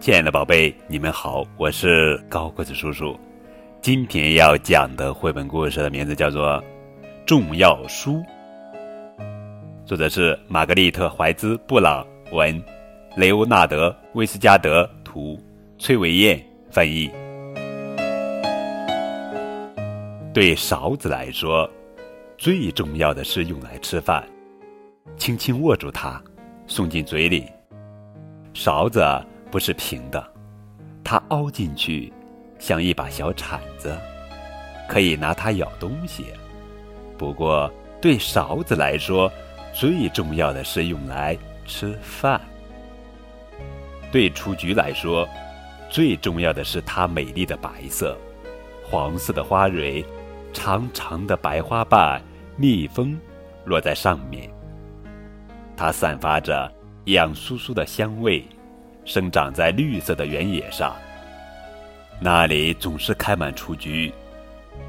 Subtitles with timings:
[0.00, 3.14] 亲爱的宝贝，你们好，我是高个子叔叔。
[3.82, 6.52] 今天要讲的绘本故事的名字叫做
[7.26, 8.14] 《重要书》，
[9.84, 12.02] 作者是玛格丽特·怀兹·布朗
[12.32, 12.64] 文，
[13.14, 15.38] 雷欧纳德·威斯加德图，
[15.76, 17.10] 崔维燕翻译。
[20.32, 21.70] 对勺子来说，
[22.38, 24.26] 最重要的是用来吃饭。
[25.18, 26.18] 轻轻握住它，
[26.66, 27.44] 送进嘴里。
[28.54, 29.02] 勺子
[29.50, 30.24] 不是平的，
[31.02, 32.12] 它凹进去，
[32.58, 33.98] 像一把小铲子，
[34.88, 36.26] 可以拿它咬东西。
[37.18, 39.30] 不过，对勺子来说，
[39.72, 41.36] 最重要的是用来
[41.66, 42.40] 吃饭。
[44.12, 45.28] 对雏菊来说，
[45.88, 48.16] 最重要的是它美丽的白色，
[48.88, 50.04] 黄色的花蕊，
[50.52, 52.22] 长长的白花瓣，
[52.56, 53.18] 蜜蜂
[53.64, 54.50] 落在上面。
[55.76, 56.72] 它散发着
[57.06, 58.44] 痒酥酥的香味，
[59.10, 60.94] 生长在绿色的原野上。
[62.20, 64.12] 那里总是开满雏菊。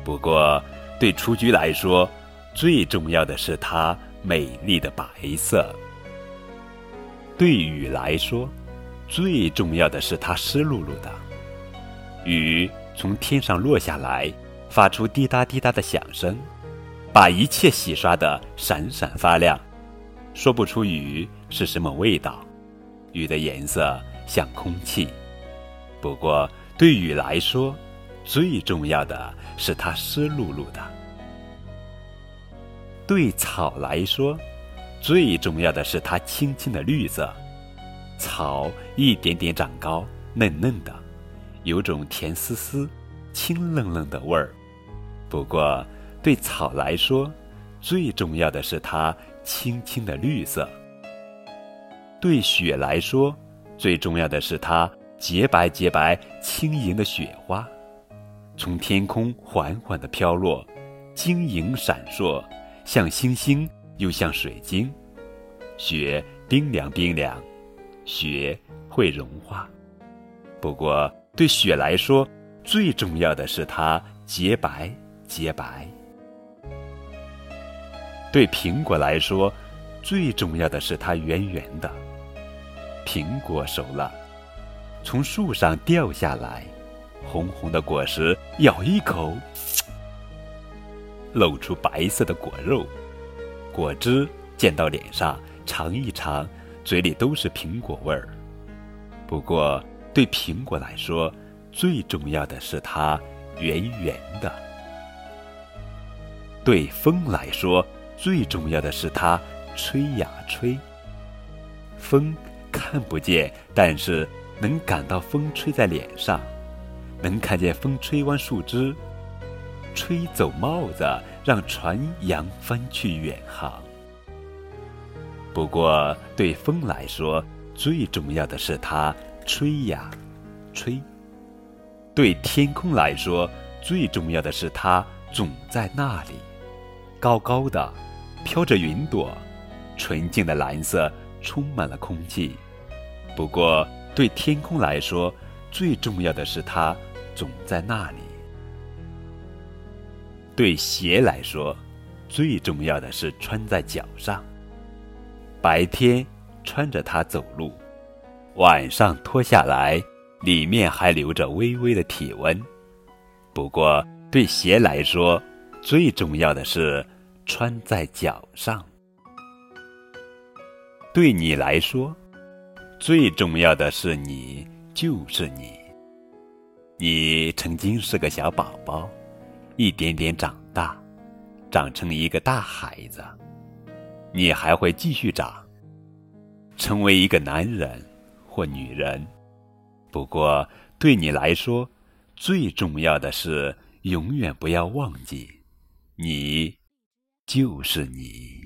[0.04, 0.64] 不过，
[1.00, 2.08] 对雏菊来说，
[2.54, 5.06] 最重要的是它美丽的白
[5.36, 5.76] 色。
[7.36, 8.48] 对雨来说，
[9.08, 11.12] 最重要的是它湿漉漉的。
[12.24, 14.32] 雨从天上落下来，
[14.70, 16.38] 发出滴答滴答的响声，
[17.12, 19.60] 把一切洗刷得闪闪发亮。
[20.36, 22.40] 说不出雨是什么味道，
[23.14, 25.08] 雨的颜色像空气。
[26.02, 27.76] 不过对雨来说，
[28.24, 30.82] 最重要的是它湿漉漉的。
[33.08, 34.38] 对草来说，
[35.02, 37.32] 最重要的是它青青的绿色。
[38.18, 40.94] 草一点点长高，嫩嫩的，
[41.64, 42.90] 有种甜丝丝、
[43.34, 44.54] 清冷冷的味儿。
[45.30, 45.86] 不过
[46.22, 47.32] 对草来说，
[47.80, 49.16] 最重要的是它。
[49.44, 50.70] 青青的绿色，
[52.22, 53.36] 对雪来说，
[53.82, 54.88] 最重要的是它
[55.18, 57.68] 洁白洁白、轻盈的雪花，
[58.56, 60.64] 从天空缓缓地飘落，
[61.16, 62.44] 晶莹闪烁，
[62.86, 64.94] 像星星又像水晶。
[65.78, 67.42] 雪冰凉冰凉，
[68.06, 68.56] 雪
[68.88, 69.68] 会融化。
[70.62, 72.28] 不过，对雪来说，
[72.64, 74.92] 最重要的是它洁白
[75.26, 75.88] 洁白。
[78.32, 79.52] 对苹果来说，
[80.04, 81.92] 最重要的是它圆圆的。
[83.06, 84.12] 苹果熟了，
[85.04, 86.64] 从树上掉下来，
[87.26, 89.36] 红红的果实，咬一口，
[91.34, 92.86] 露出白色的果肉。
[93.74, 96.48] 果汁溅到脸上，尝一尝，
[96.84, 98.28] 嘴里都是苹果味儿。
[99.28, 101.34] 不过，对苹果来说，
[101.72, 103.20] 最重要的是它
[103.60, 104.52] 圆圆的。
[106.64, 107.86] 对风来说，
[108.18, 109.40] 最重要的是它
[109.76, 110.78] 吹呀吹，
[111.98, 112.36] 风
[112.72, 114.28] 看不见，但是
[114.60, 116.40] 能感到风吹在脸上，
[117.22, 118.96] 能看见风吹弯树枝，
[119.94, 121.06] 吹走帽子，
[121.44, 123.82] 让船扬帆去远航。
[125.54, 127.44] 不过对风来说，
[127.76, 129.14] 最重要的是它
[129.46, 130.10] 吹呀
[130.74, 131.02] 吹；
[132.16, 133.50] 对天空来说，
[133.82, 136.36] 最重要的是它总在那里，
[137.20, 137.94] 高高的。
[138.44, 139.32] 飘着云朵，
[139.96, 142.56] 纯净的蓝色充满了空气。
[143.36, 145.34] 不过，对天空来说，
[145.72, 146.96] 最重要的是它
[147.36, 148.18] 总在那里。
[150.56, 151.76] 对鞋来说，
[152.28, 154.44] 最重要的是穿在脚上。
[155.62, 156.26] 白天
[156.64, 157.74] 穿着它走路，
[158.56, 160.02] 晚上脱下来，
[160.42, 162.60] 里面还留着微微的体温。
[163.54, 165.42] 不过，对鞋来说，
[165.82, 167.06] 最重要的是。
[167.44, 168.86] 穿在脚上，
[171.14, 172.16] 对你来说，
[172.98, 175.78] 最重要的是你就是你。
[176.98, 179.10] 你曾经是个小宝宝，
[179.76, 180.98] 一点点长大，
[181.70, 183.22] 长成一个大孩子。
[184.32, 185.62] 你还会继续长，
[186.78, 188.02] 成为一个男人
[188.48, 189.28] 或女人。
[190.12, 190.66] 不过，
[190.98, 191.90] 对你来说，
[192.38, 195.50] 最重要的是永远不要忘记，
[196.16, 196.74] 你。
[197.48, 198.61] 就是你。